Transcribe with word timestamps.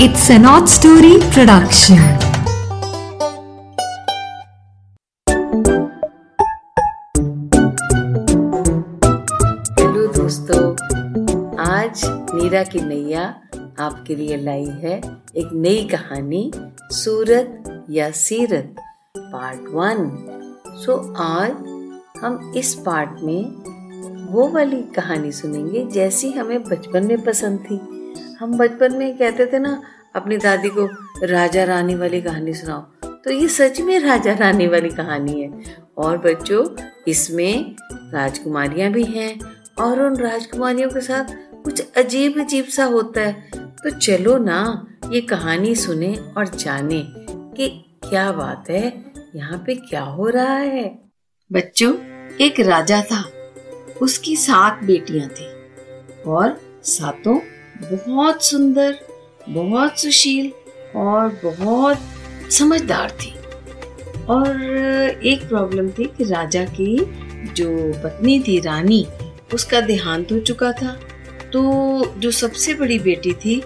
It's 0.00 0.28
an 0.28 0.44
odd 0.44 0.68
story 0.68 1.20
production. 1.34 1.98
Hello 9.78 10.06
दोस्तों, 10.16 10.62
आज 11.66 12.02
नीरा 12.06 12.62
की 12.62 12.80
नैया 12.80 13.22
आपके 13.80 14.14
लिए 14.14 14.36
लाई 14.36 14.66
है 14.82 14.96
एक 15.36 15.52
नई 15.52 15.84
कहानी, 15.94 16.50
सूरत 16.92 17.86
या 17.90 18.10
सीरत 18.10 18.74
पार्ट 19.18 19.60
वन 19.74 20.10
सो 20.84 21.14
आज 21.22 21.50
हम 22.24 22.52
इस 22.56 22.74
पार्ट 22.74 23.22
में 23.22 24.32
वो 24.32 24.48
वाली 24.48 24.82
कहानी 24.82 25.32
सुनेंगे 25.32 25.86
जैसी 25.86 26.32
हमें 26.32 26.62
बचपन 26.62 27.06
में 27.06 27.22
पसंद 27.24 27.58
थी 27.60 27.80
हम 28.40 28.58
बचपन 28.58 28.96
में 28.96 29.18
कहते 29.18 29.46
थे 29.46 29.58
ना, 29.58 29.82
अपनी 30.14 30.36
दादी 30.36 30.68
को, 30.68 30.88
राजा 31.26 31.64
रानी 31.64 31.94
वाली 31.94 32.20
कहानी 32.20 32.54
सुनाओ। 32.54 32.80
तो 33.24 33.30
ये 33.30 33.48
सच 33.48 33.80
में 33.80 33.98
राजा 33.98 34.34
रानी 34.34 34.66
वाली 34.66 34.88
कहानी 34.88 35.42
है। 35.42 35.64
और 35.98 36.18
बच्चों, 36.18 36.84
इसमें 37.08 37.76
राजकुमारियाँ 37.92 38.90
भी 38.90 39.04
हैं 39.04 39.40
और 39.80 40.02
उन 40.02 40.16
राजकुमारियों 40.16 40.90
के 40.90 41.00
साथ 41.00 41.24
कुछ 41.64 41.92
अजीब 41.96 42.40
अजीब 42.40 42.64
सा 42.64 42.84
होता 42.84 43.20
है। 43.20 43.50
तो 43.56 43.90
चलो 43.90 44.38
ना, 44.38 44.86
ये 45.10 45.20
कहानी 45.20 45.74
सुने 45.74 46.14
और 46.36 46.48
जाने 46.48 47.06
कि 47.56 47.84
क्या 48.10 48.32
बात 48.32 48.70
है, 48.70 49.04
यहाँ 49.34 49.62
पे 49.66 49.74
क्या 49.74 50.02
हो 50.02 50.28
रहा 50.28 50.56
है। 50.56 50.98
बच्चों, 51.52 51.94
एक 52.40 52.60
राजा 52.60 53.02
था। 53.02 53.24
उसकी 54.02 54.36
सात 54.36 54.80
बेटियाँ 54.84 55.28
थी 55.28 55.46
और 56.26 56.60
सातों 56.82 57.40
बहुत 57.82 58.44
सुंदर, 58.44 58.98
बहुत 59.48 59.98
सुशील 59.98 60.52
और 60.96 61.40
बहुत 61.44 61.98
समझदार 62.52 63.10
थी। 63.10 63.34
और 64.24 64.62
एक 65.24 65.48
प्रॉब्लम 65.48 65.88
थी 65.88 66.04
कि 66.04 66.24
राजा 66.24 66.64
की 66.64 66.96
जो 67.44 67.92
पत्नी 68.02 68.40
थी 68.40 68.60
रानी, 68.60 69.06
उसका 69.54 69.80
देहांत 69.80 70.32
हो 70.32 70.38
चुका 70.38 70.72
था। 70.72 71.00
तो 71.52 71.62
जो 72.18 72.30
सबसे 72.30 72.74
बड़ी 72.74 72.98
बेटी 72.98 73.32
थी, 73.32 73.62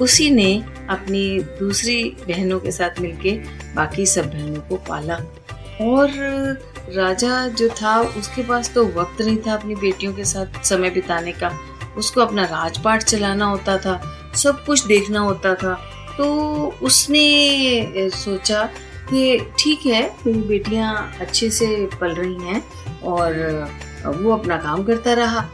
उसी 0.00 0.30
ने 0.30 0.64
अपनी 0.88 1.38
दूसरी 1.40 2.04
बहनों 2.04 2.60
के 2.60 2.70
साथ 2.70 3.00
मिलके 3.00 3.30
बाकी 3.74 4.06
सब 4.06 4.30
बहनों 4.30 4.60
को 4.60 4.76
पाला। 4.76 5.14
और 5.80 6.08
राजा 6.94 7.48
जो 7.48 7.68
था, 7.68 8.00
उसके 8.00 8.42
पास 8.42 8.72
तो 8.74 8.86
वक्त 8.86 9.22
नहीं 9.22 9.38
था 9.38 9.54
अपनी 9.54 9.74
बेटियों 9.74 10.12
के 10.12 10.24
साथ 10.24 10.64
समय 10.64 10.90
बिताने 10.90 11.32
का। 11.32 11.58
उसको 11.96 12.20
अपना 12.20 12.44
राजपाट 12.44 13.02
चलाना 13.02 13.44
होता 13.44 13.76
था, 13.78 14.00
सब 14.36 14.64
कुछ 14.64 14.84
देखना 14.86 15.20
होता 15.20 15.54
था। 15.54 15.74
तो 16.18 16.26
उसने 16.82 18.10
सोचा 18.10 18.62
कि 19.10 19.52
ठीक 19.58 19.86
है, 19.86 20.02
मेरी 20.26 20.38
बेटियाँ 20.38 21.16
अच्छे 21.20 21.50
से 21.50 21.88
पल 22.00 22.14
रही 22.14 22.34
हैं 22.34 22.62
और 23.02 23.32
वो 24.04 24.32
अपना 24.32 24.56
काम 24.56 24.84
करता 24.84 25.12
रहा। 25.12 25.48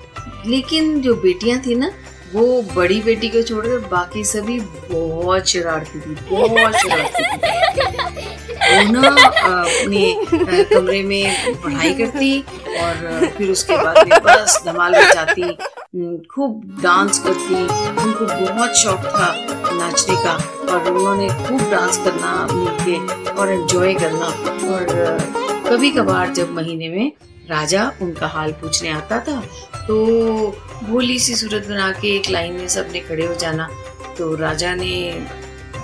लेकिन 0.46 1.00
जो 1.00 1.14
बेटियाँ 1.14 1.60
थी 1.60 1.74
ना, 1.74 1.90
वो 2.34 2.62
बड़ी 2.62 3.00
बेटी 3.02 3.28
को 3.28 3.42
छोड़कर 3.42 3.78
बाकी 3.88 4.24
सभी 4.24 4.60
बहुत 4.60 5.48
शरारती 5.48 6.00
थी, 6.00 6.14
बहुत 6.30 6.74
शरारती 6.74 7.24
थी। 7.24 7.80
ना 8.90 9.08
अपने 9.08 10.64
कमरे 10.64 11.02
में 11.02 11.54
पढ़ाई 11.62 11.92
करती 11.94 12.38
और 12.80 13.28
फिर 13.36 13.50
उसके 13.50 13.76
बाद 13.76 14.08
में 14.08 14.18
बस 14.24 14.62
धमाल 14.66 14.94
मचाती 14.94 15.52
खूब 16.26 16.80
डांस 16.82 17.18
करती। 17.18 17.54
उनको 17.54 18.24
बहुत 18.26 18.76
शौक 18.76 19.06
था 19.06 19.32
नाचने 19.74 20.16
का 20.24 20.34
और 20.72 20.90
उन्होंने 20.90 21.28
खूब 21.46 21.70
डांस 21.70 21.96
करना, 22.04 22.32
मिलके 22.52 23.30
और 23.32 23.52
एंजॉय 23.52 23.94
करना। 23.94 24.26
और 24.68 24.86
कभी 25.68 25.90
कभार 25.90 26.32
जब 26.34 26.52
महीने 26.54 26.88
में 26.88 27.12
राजा 27.50 27.90
उनका 28.02 28.26
हाल 28.26 28.52
पूछने 28.60 28.88
आता 28.90 29.18
था 29.28 29.40
तो 29.86 29.96
भोली 30.84 31.18
सी 31.18 31.34
सूरत 31.34 31.66
बना 31.68 31.90
के 32.00 32.14
एक 32.16 32.28
लाइन 32.30 32.52
में 32.54 32.68
सबने 32.68 33.00
खड़े 33.00 33.26
हो 33.26 33.34
जाना। 33.34 33.68
तो 34.18 34.34
राजा 34.36 34.74
ने 34.74 34.94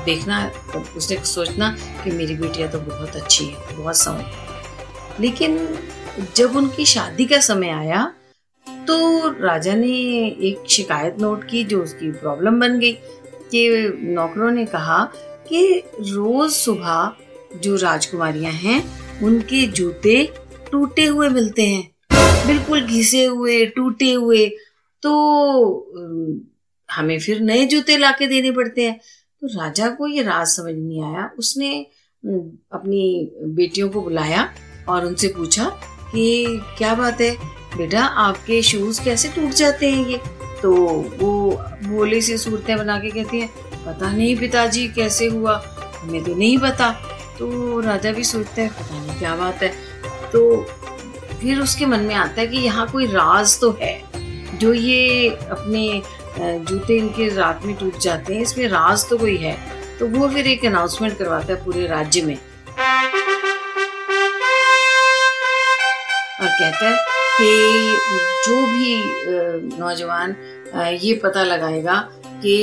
देखना, 0.04 0.50
उसने 0.96 1.16
सोचना 1.26 1.70
कि 2.04 2.10
मेरी 2.10 2.34
बेटियाँ 2.36 2.70
तो 2.70 2.78
बहुत 2.80 3.16
अच्छी 3.16 3.44
है, 3.44 3.76
बहुत 3.76 3.96
समझ 3.96 4.24
लेकिन 5.20 5.58
जब 6.36 6.56
उनकी 6.56 6.84
शादी 6.86 7.24
का 7.26 7.40
समय 7.42 7.70
आया 7.70 8.04
तो 8.66 9.28
राजा 9.40 9.74
ने 9.74 9.88
एक 10.48 10.64
शिकायत 10.70 11.16
नोट 11.20 11.44
की 11.50 11.62
जो 11.64 11.82
उसकी 11.82 12.10
प्रॉब्लम 12.12 12.60
बन 12.60 12.78
गई 12.78 12.92
कि 13.50 13.68
नौकरों 14.14 14.50
ने 14.50 14.64
कहा 14.66 15.02
कि 15.48 15.82
रोज 16.00 16.52
सुबह 16.52 17.58
जो 17.58 17.74
राजकुमारियाँ 17.76 18.52
हैं, 18.52 18.82
उनके 19.22 19.66
जूते 19.68 20.22
टूटे 20.70 21.04
हुए 21.06 21.28
मिलते 21.28 21.66
हैं, 21.66 21.90
बिल्कुल 22.46 22.80
घिसे 22.80 23.24
हुए, 23.24 23.64
टूटे 23.66 24.12
हुए 24.12 24.46
तो 25.02 25.12
हमें 26.88 27.18
फिर 27.20 27.40
नए 27.40 27.64
जूते 27.66 27.96
लाके 27.96 28.26
देने 28.26 28.50
पड़ते 28.50 28.82
हैं। 28.82 29.00
तो 29.44 29.48
राजा 29.54 29.88
को 29.88 30.06
ये 30.06 30.22
राज 30.22 30.46
समझ 30.46 30.74
नहीं 30.74 31.02
आया। 31.04 31.30
उसने 31.38 31.70
अपनी 32.72 33.30
बेटियों 33.56 33.88
को 33.88 34.00
बुलाया 34.02 34.48
और 34.88 35.04
उनसे 35.04 35.28
पूछा 35.28 35.64
कि 36.12 36.60
क्या 36.78 36.94
बात 36.94 37.20
है? 37.20 37.36
बेटा, 37.76 38.04
आपके 38.04 38.60
शूज़ 38.62 39.02
कैसे 39.04 39.28
टूट 39.28 39.50
जाते 39.50 39.90
हैं 39.90 40.06
ये? 40.06 40.20
तो 40.62 40.72
वो 41.18 41.50
बोले 41.84 42.20
से 42.20 42.38
सूरतें 42.38 42.76
बना 42.78 42.98
के 42.98 43.10
कहती 43.10 43.40
हैं, 43.40 43.48
पता 43.86 44.12
नहीं 44.12 44.36
पिताजी, 44.36 44.86
कैसे 44.88 45.26
हुआ? 45.26 45.62
हमें 46.00 46.22
तो 46.24 46.34
नहीं 46.34 46.58
पता। 46.58 46.90
तो 47.38 47.80
राजा 47.80 48.12
भी 48.12 48.24
सोचता 48.24 48.62
है, 48.62 48.68
पता 48.68 49.02
नहीं 49.02 49.18
क्या 49.18 49.36
बात 49.36 49.62
है? 49.62 49.72
तो 50.32 50.60
फिर 51.40 51.60
उसके 51.60 51.86
मन 51.86 52.00
में 52.00 52.14
आता 52.14 52.40
है 52.40 52.46
कि 52.46 52.56
यहाँ 52.56 52.90
कोई 52.90 53.06
राज 53.06 53.60
तो 53.60 53.76
है, 53.80 54.02
जो 54.58 54.72
ये 54.72 55.28
अपने 55.28 56.02
जूते 56.38 56.96
इनके 56.96 57.28
रात 57.34 57.64
में 57.64 57.74
टूट 57.76 57.98
जाते 57.98 58.34
हैं, 58.34 58.42
इसमें 58.42 58.66
राज 58.68 59.08
तो 59.10 59.18
कोई 59.18 59.36
है। 59.36 59.56
तो 59.98 60.06
वो 60.08 60.28
फिर 60.28 60.46
एक 60.46 60.64
अनाउंसमेंट 60.64 61.16
करवाता 61.18 61.52
है 61.52 61.64
पूरे 61.64 61.86
राज्य 61.86 62.22
में। 62.22 62.36
और 66.34 66.48
कहता 66.48 66.88
है 66.88 66.96
कि 67.36 67.50
जो 68.46 68.56
भी 68.66 69.78
नौजवान 69.78 70.34
ये 71.00 71.14
पता 71.24 71.42
लगाएगा 71.44 71.94
कि 72.26 72.54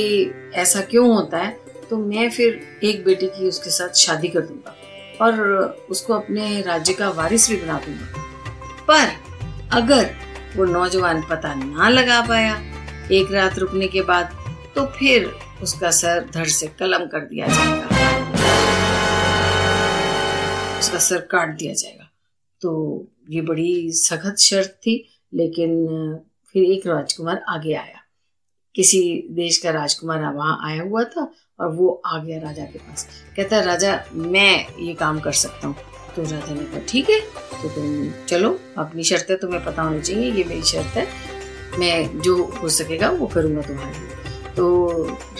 ऐसा 0.54 0.80
क्यों 0.90 1.08
होता 1.14 1.38
है 1.38 1.50
तो 1.90 1.96
मैं 1.98 2.28
फिर 2.30 2.60
एक 2.84 3.04
बेटी 3.04 3.26
की 3.28 3.48
उसके 3.48 3.70
साथ 3.70 3.94
शादी 3.98 4.28
कर 4.28 4.40
दूँगा 4.40 4.74
और 5.20 5.40
उसको 5.90 6.14
अपने 6.14 6.60
राज्य 6.62 6.92
का 6.92 7.08
वारिस 7.10 7.48
भी 7.50 7.56
बना 7.56 7.78
दूँगा। 7.86 8.06
पर 8.88 9.08
अगर 9.76 10.10
वो 10.56 10.64
नौजवान 10.64 11.22
पता 11.30 11.54
ना 11.54 11.88
लगा 11.88 12.20
पाया 12.20 12.54
एक 13.12 13.32
रात 13.32 13.58
रुकने 13.58 13.86
के 13.88 14.02
बाद 14.02 14.36
तो 14.74 14.84
फिर 14.88 15.30
उसका 15.62 15.90
सर 15.90 16.28
धड़ 16.34 16.46
से 16.48 16.66
कलम 16.78 17.06
कर 17.06 17.24
दिया 17.26 17.46
जाएगा। 17.46 17.86
उसका 20.78 20.98
सर 20.98 21.20
काट 21.30 21.56
दिया 21.58 21.74
जाएगा। 21.74 22.08
तो 22.60 22.70
ये 23.30 23.40
बड़ी 23.40 23.90
सख्त 23.92 24.38
शर्त 24.40 24.78
थी, 24.86 24.94
लेकिन 25.32 25.70
फिर 26.54 26.64
एक 26.64 26.86
राजकुमार 26.86 27.42
आगे 27.48 27.74
आया। 27.74 28.00
किसी 28.74 29.02
देश 29.30 29.58
का 29.58 29.70
राजकुमार 29.70 30.22
वहाँ 30.34 30.58
आया 30.64 30.82
हुआ 30.82 31.02
था 31.04 31.30
और 31.60 31.68
वो 31.68 31.90
आ 32.06 32.18
गया 32.18 32.38
राजा 32.40 32.64
के 32.64 32.78
पास। 32.78 33.06
कहता 33.36 33.56
है, 33.56 33.64
राजा, 33.64 34.04
मैं 34.14 34.66
ये 34.78 34.94
काम 34.94 35.20
कर 35.20 35.32
सकता 35.32 35.66
हूँ। 35.66 35.76
तो 36.16 36.22
राजा 36.22 36.54
ने 36.54 36.64
कहा, 36.64 36.80
ठीक 36.88 37.10
है 37.10 37.20
तो 37.62 37.68
तुम 37.68 38.10
चलो, 38.28 38.58
अपनी 38.78 39.04
शर्तें 39.04 39.36
तुम्हें 39.36 39.64
पता 39.64 39.82
होनी 39.82 40.00
चाहिए, 40.00 40.32
ये 40.32 40.44
मेरी 40.44 40.62
शर्त 40.62 40.96
है। 40.96 41.06
मैं 41.78 42.20
जो 42.20 42.42
हो 42.62 42.68
सकेगा 42.70 43.10
वो 43.10 43.26
करूँगा 43.26 43.62
तुम्हारे 43.62 44.10
तो 44.54 44.64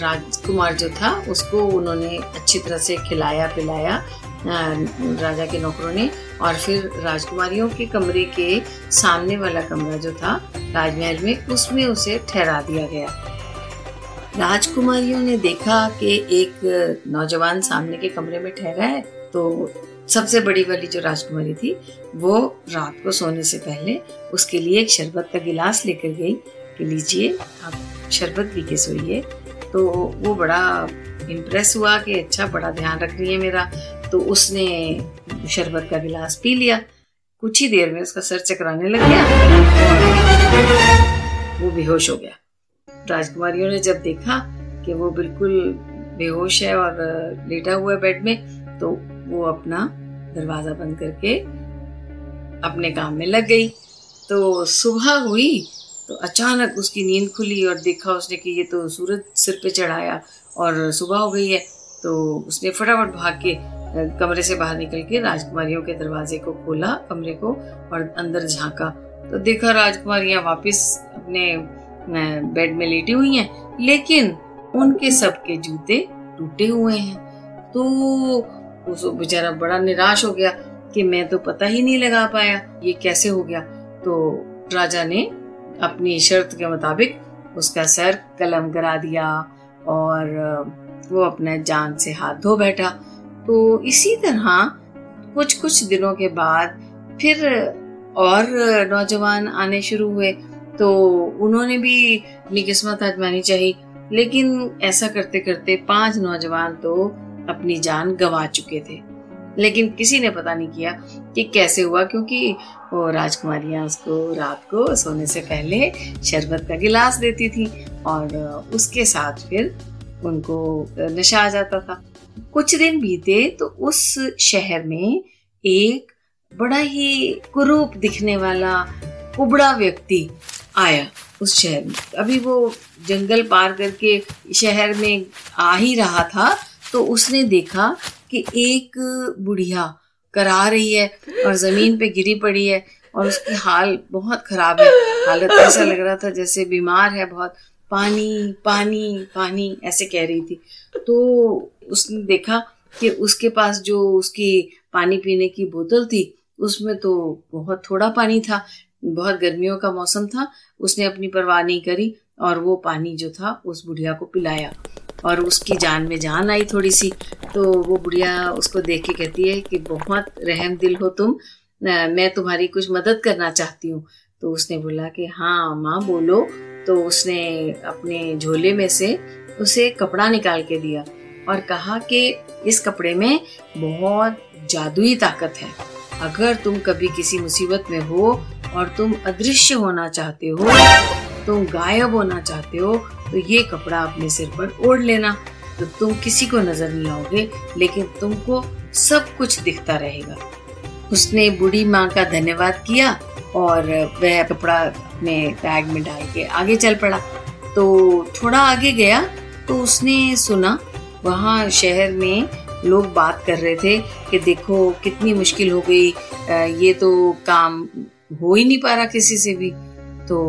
राजकुमार 0.01 0.73
जो 0.73 0.89
था, 0.89 1.11
उसको 1.29 1.63
उन्होंने 1.69 2.17
अच्छी 2.17 2.59
तरह 2.59 2.77
से 2.77 2.95
खिलाया, 3.09 3.47
पिलाया 3.47 4.03
राजा 4.45 5.45
के 5.45 5.59
नौकरों 5.59 5.91
ने। 5.93 6.09
और 6.41 6.55
फिर 6.55 6.89
राजकुमारियों 7.03 7.67
के 7.69 7.85
कमरे 7.85 8.23
के 8.35 8.61
सामने 8.91 9.37
वाला 9.37 9.61
कमरा 9.61 9.97
जो 9.97 10.11
था, 10.13 10.35
राजमहल 10.55 11.17
में, 11.23 11.45
उसमें 11.47 11.85
उसे 11.85 12.17
ठहरा 12.29 12.61
दिया 12.61 12.87
गया। 12.87 13.07
राजकुमारियों 14.39 15.19
ने 15.19 15.37
देखा 15.37 15.87
कि 15.99 16.15
एक 16.31 17.03
नौजवान 17.07 17.61
सामने 17.61 17.97
के 17.97 18.09
कमरे 18.09 18.39
में 18.39 18.51
ठहरा 18.55 18.85
है 18.85 19.01
तो 19.33 19.43
सबसे 20.07 20.39
बड़ी 20.39 20.63
वाली 20.63 20.87
जो 20.87 20.99
राजकुमारी 20.99 21.53
थी, 21.53 21.75
वो 22.15 22.63
रात 22.69 22.95
को 23.03 23.11
सोने 23.11 23.43
से 23.43 23.57
पहले 23.57 23.97
उसके 24.33 24.59
लिए 24.59 24.79
एक 24.79 24.89
शरबत 24.89 25.29
का 25.33 25.39
गिलास 25.39 25.85
लेकर 25.85 26.09
गई 26.09 26.33
कि 26.77 26.85
लीजिए, 26.85 27.37
आप 27.63 27.73
शरबत 28.11 28.51
पी 28.55 28.61
के 28.61 28.77
सोइए। 28.77 29.21
तो 29.73 29.85
वो 30.15 30.35
बड़ा 30.35 30.87
इम्प्रेस 31.29 31.75
हुआ 31.77 31.97
कि 31.97 32.19
अच्छा 32.19 32.47
बड़ा 32.47 32.71
ध्यान 32.71 32.99
रख 32.99 33.19
रही 33.19 33.33
है 33.33 33.37
मेरा। 33.37 33.71
तो 34.11 34.19
उसने 34.19 34.67
शरबत 35.49 35.87
का 35.91 35.97
गिलास 35.97 36.35
पी 36.43 36.55
लिया। 36.55 36.81
कुछ 37.41 37.61
ही 37.61 37.67
देर 37.67 37.91
में 37.91 38.01
उसका 38.01 38.21
सर 38.21 38.39
चकराने 38.39 38.89
लग 38.89 38.99
गया। 38.99 39.23
वो 41.61 41.71
बेहोश 41.71 42.09
हो 42.09 42.17
गया। 42.17 42.37
राजकुमारियों 43.09 43.69
ने 43.69 43.79
जब 43.79 44.01
देखा 44.01 44.39
कि 44.85 44.93
वो 44.93 45.09
बिल्कुल 45.11 45.73
बेहोश 46.17 46.61
है 46.63 46.75
और 46.77 46.97
लेटा 47.49 47.73
हुआ 47.73 47.93
है 47.93 47.99
बेड 47.99 48.23
में 48.23 48.35
तो 48.79 48.95
वो 49.33 49.43
अपना 49.47 49.85
दरवाज़ा 50.35 50.73
बंद 50.75 50.97
करके 50.99 51.37
अपने 52.67 52.91
काम 52.91 53.13
में 53.13 53.25
लग 53.27 53.47
गई। 53.47 53.67
तो 54.29 54.65
सुबह 54.67 55.13
हुई 55.21 55.65
तो 56.07 56.15
अचानक 56.23 56.75
उसकी 56.77 57.03
नींद 57.03 57.29
खुली 57.29 57.63
और 57.65 57.79
देखा 57.81 58.11
उसने 58.13 58.37
कि 58.37 58.51
ये 58.51 58.63
तो 58.63 58.87
सूरज 58.89 59.21
सिर 59.37 59.59
पे 59.63 59.69
चढ़ाया 59.69 60.21
और 60.57 60.91
सुबह 60.93 61.17
हो 61.17 61.29
गई 61.31 61.47
है। 61.47 61.59
तो 62.03 62.13
उसने 62.47 62.69
फटाफट 62.71 63.13
भाग 63.15 63.39
के 63.45 63.53
कमरे 64.19 64.43
से 64.43 64.55
बाहर 64.55 64.77
निकल 64.77 65.01
के 65.09 65.19
राजकुमारियों 65.21 65.81
के 65.81 65.93
दरवाजे 65.93 66.37
को 66.37 66.53
खोला, 66.65 66.93
कमरे 67.09 67.33
को 67.33 67.53
और 67.93 68.13
अंदर 68.17 68.45
झांका। 68.47 68.89
तो 69.31 69.37
देखा 69.39 69.71
राजकुमारियाँ 69.71 70.41
वापस 70.43 70.79
अपने 71.15 71.45
बेड 72.53 72.75
में 72.75 72.85
लेटी 72.87 73.11
हुई 73.11 73.35
हैं, 73.35 73.77
लेकिन 73.81 74.31
उनके 74.75 75.11
सबके 75.11 75.57
जूते 75.59 75.99
टूटे 76.37 76.67
हुए 76.67 76.97
हैं। 76.97 77.71
तो 77.71 77.83
उस 78.87 79.05
बेचारा 79.05 79.51
बड़ा 79.51 79.77
निराश 79.77 80.25
हो 80.25 80.31
गया 80.31 80.49
कि 80.93 81.03
मैं 81.03 81.27
तो 81.27 81.37
पता 81.37 81.65
ही 81.65 81.81
नहीं 81.81 81.97
लगा 81.97 82.25
पाया 82.27 82.79
ये 82.83 82.93
कैसे 82.93 83.29
हो 83.29 83.43
गया। 83.43 83.59
तो 84.05 84.45
राजा 84.73 85.03
ने 85.03 85.23
अपनी 85.81 86.19
शर्त 86.19 86.55
के 86.57 86.67
मुताबिक 86.67 87.19
उसका 87.57 87.83
सर 87.83 88.19
कलम 88.39 88.71
करा 88.71 88.97
दिया 88.97 89.27
और 89.87 90.27
वो 91.11 91.21
अपने 91.21 91.63
जान 91.63 91.97
से 91.97 92.11
हाथ 92.11 92.35
धो 92.35 92.55
बैठा। 92.57 92.89
तो 93.47 93.83
इसी 93.83 94.15
तरह 94.15 94.71
कुछ 95.35 95.53
कुछ 95.53 95.83
दिनों 95.83 96.13
के 96.13 96.27
बाद 96.27 96.79
फिर 97.21 97.45
और 98.17 98.47
नौजवान 98.91 99.47
आने 99.47 99.81
शुरू 99.81 100.11
हुए। 100.11 100.31
तो 100.79 101.15
उन्होंने 101.41 101.77
भी 101.77 102.17
अपनी 102.17 102.63
किस्मत 102.63 103.03
आजमानी 103.03 103.41
चाहिए। 103.41 103.75
लेकिन 104.11 104.79
ऐसा 104.83 105.07
करते 105.07 105.39
करते 105.39 105.75
पाँच 105.75 106.17
नौजवान 106.17 106.75
तो 106.75 106.93
अपनी 107.49 107.75
जान 107.79 108.15
गंवा 108.15 108.45
चुके 108.47 108.79
थे। 108.79 109.01
लेकिन 109.57 109.89
किसी 109.89 110.19
ने 110.19 110.29
पता 110.29 110.53
नहीं 110.53 110.67
किया 110.67 110.91
कि 111.35 111.43
कैसे 111.43 111.81
हुआ, 111.81 112.03
क्योंकि 112.03 112.51
वो 112.93 113.09
राजकुमारियाँ 113.11 113.85
उसको 113.85 114.33
रात 114.33 114.63
को 114.71 114.95
सोने 114.95 115.27
से 115.27 115.39
पहले 115.39 115.91
शरबत 116.25 116.65
का 116.67 116.75
गिलास 116.75 117.17
देती 117.17 117.49
थी 117.49 117.65
और 118.05 118.35
उसके 118.73 119.05
साथ 119.05 119.47
फिर 119.49 119.75
उनको 120.25 120.87
नशा 120.99 121.39
आ 121.39 121.49
जाता 121.49 121.79
था। 121.79 122.03
कुछ 122.53 122.75
दिन 122.75 122.99
बीते 122.99 123.49
तो 123.49 123.65
उस 123.65 124.01
शहर 124.41 124.83
में 124.83 125.23
एक 125.63 126.11
बड़ा 126.51 126.77
ही 126.77 127.41
कुरूप 127.53 127.97
दिखने 127.97 128.37
वाला 128.37 128.73
कुबड़ा 129.37 129.71
व्यक्ति 129.71 130.29
आया 130.77 131.05
उस 131.41 131.55
शहर 131.59 131.83
में। 131.85 131.93
अभी 132.17 132.39
वो 132.39 132.73
जंगल 133.07 133.41
पार 133.43 133.73
करके 133.73 134.21
शहर 134.53 134.93
में 134.93 135.25
आ 135.59 135.75
ही 135.75 135.95
रहा 135.95 136.23
था 136.23 136.55
तो 136.93 137.03
उसने 137.05 137.43
देखा 137.43 137.95
कि 138.31 138.45
एक 138.55 138.97
बुढ़िया 139.39 139.93
करा 140.33 140.67
रही 140.69 140.93
है 140.93 141.07
और 141.45 141.55
ज़मीन 141.55 141.97
पे 141.97 142.09
गिरी 142.09 142.35
पड़ी 142.35 142.65
है 142.67 142.85
और 143.15 143.27
उसकी 143.27 143.53
हाल 143.53 143.97
बहुत 144.11 144.43
खराब 144.47 144.81
है। 144.81 144.89
हालत 145.27 145.51
ऐसा 145.51 145.83
लग 145.83 145.99
रहा 145.99 146.15
था 146.15 146.29
जैसे 146.29 146.65
बीमार 146.65 147.11
है 147.11 147.25
बहुत। 147.25 147.55
पानी 147.91 148.53
पानी 148.65 149.27
पानी, 149.35 149.77
ऐसे 149.83 150.05
कह 150.05 150.25
रही 150.25 150.41
थी। 150.41 150.61
तो 151.07 151.71
उसने 151.91 152.21
देखा 152.23 152.59
कि 152.99 153.09
उसके 153.09 153.49
पास 153.49 153.81
जो 153.81 153.99
उसकी 154.11 154.69
पानी 154.93 155.17
पीने 155.17 155.47
की 155.49 155.65
बोतल 155.65 156.05
थी, 156.05 156.23
उसमें 156.59 156.95
तो 156.97 157.43
बहुत 157.51 157.83
थोड़ा 157.89 158.09
पानी 158.09 158.39
था, 158.39 158.65
बहुत 159.03 159.39
गर्मियों 159.39 159.77
का 159.77 159.91
मौसम 159.91 160.27
था, 160.27 160.47
उसने 160.79 161.05
अपनी 161.05 161.27
परवाह 161.27 161.61
नहीं 161.63 161.81
करी 161.81 162.13
और 162.39 162.59
वो 162.59 162.75
पानी 162.75 163.15
जो 163.15 163.29
था 163.29 163.61
उस 163.65 163.85
बुढ़िया 163.85 164.13
को 164.13 164.25
पिलाया। 164.25 164.73
और 165.25 165.39
उसकी 165.39 165.75
जान 165.75 166.07
में 166.07 166.19
जान 166.19 166.49
आई 166.49 166.63
थोड़ी 166.63 166.91
सी 166.91 167.11
तो 167.53 167.63
वो 167.83 167.97
बुढ़िया 167.97 168.49
उसको 168.51 168.81
देख 168.81 169.05
के 169.05 169.13
कहती 169.13 169.49
है 169.49 169.59
कि 169.61 169.77
बहुत 169.89 170.25
रहम 170.43 170.75
दिल 170.77 170.95
हो 170.95 171.09
तुम 171.09 171.35
मैं 171.83 172.29
तुम्हारी 172.33 172.67
कुछ 172.67 172.91
मदद 172.91 173.21
करना 173.23 173.49
चाहती 173.51 173.89
हूँ। 173.89 174.05
तो 174.41 174.51
उसने 174.51 174.77
बोला 174.77 175.07
कि 175.09 175.25
हाँ 175.25 175.75
माँ 175.75 176.03
बोलो। 176.05 176.41
तो 176.87 176.95
उसने 177.03 177.71
अपने 177.85 178.37
झोले 178.37 178.73
में 178.73 178.87
से 178.87 179.17
उसे 179.61 179.89
कपड़ा 179.89 180.27
निकाल 180.29 180.63
के 180.63 180.79
दिया 180.79 181.03
और 181.49 181.61
कहा 181.61 181.97
कि 181.99 182.27
इस 182.65 182.79
कपड़े 182.79 183.13
में 183.13 183.39
बहुत 183.77 184.37
जादुई 184.69 185.15
ताकत 185.15 185.53
है। 185.57 185.69
अगर 186.21 186.55
तुम 186.55 186.77
कभी 186.79 187.07
किसी 187.07 187.37
मुसीबत 187.37 187.85
में 187.91 187.99
हो 187.99 188.31
और 188.75 188.93
तुम 188.97 189.13
अदृश्य 189.25 189.75
होना 189.75 190.07
चाहते 190.09 190.47
हो 190.47 190.67
तुम 191.45 191.65
गायब 191.67 192.15
होना 192.15 192.39
चाहते 192.41 192.77
हो 192.77 192.95
तो 193.31 193.37
ये 193.39 193.63
कपड़ा 193.63 193.99
अपने 193.99 194.29
सिर 194.29 194.49
पर 194.57 194.77
ओढ़ 194.87 195.01
लेना। 195.01 195.35
तो 195.79 195.85
तुम 195.99 196.13
किसी 196.23 196.45
को 196.45 196.59
नज़र 196.61 196.89
नहीं 196.89 197.11
आओगे 197.11 197.49
लेकिन 197.77 198.05
तुमको 198.19 198.63
सब 198.95 199.35
कुछ 199.37 199.59
दिखता 199.59 199.95
रहेगा। 199.97 200.35
उसने 201.11 201.49
बूढ़ी 201.51 201.83
माँ 201.85 202.07
का 202.09 202.23
धन्यवाद 202.31 202.83
किया 202.87 203.11
और 203.55 203.89
वह 204.21 204.43
कपड़ा 204.43 204.77
अपने 204.79 205.47
बैग 205.61 205.87
में 205.87 206.01
डाल 206.03 206.21
के 206.33 206.43
आगे 206.43 206.75
चल 206.75 206.95
पड़ा। 206.95 207.17
तो 207.75 207.85
थोड़ा 208.35 208.59
आगे 208.59 208.91
गया 208.91 209.21
तो 209.67 209.77
उसने 209.83 210.35
सुना, 210.35 210.77
वहाँ 211.23 211.69
शहर 211.71 212.11
में 212.11 212.49
लोग 212.85 213.13
बात 213.13 213.43
कर 213.47 213.57
रहे 213.57 213.75
थे 213.75 213.97
कि 214.29 214.39
देखो 214.39 214.89
कितनी 215.03 215.33
मुश्किल 215.33 215.71
हो 215.71 215.81
गई 215.89 216.07
ये 216.79 216.93
तो 216.93 217.11
काम 217.45 217.81
हो 218.41 218.55
ही 218.55 218.65
नहीं 218.65 218.77
पा 218.81 218.93
रहा 218.93 219.05
किसी 219.07 219.37
से 219.37 219.53
भी। 219.55 219.71
तो 220.27 220.39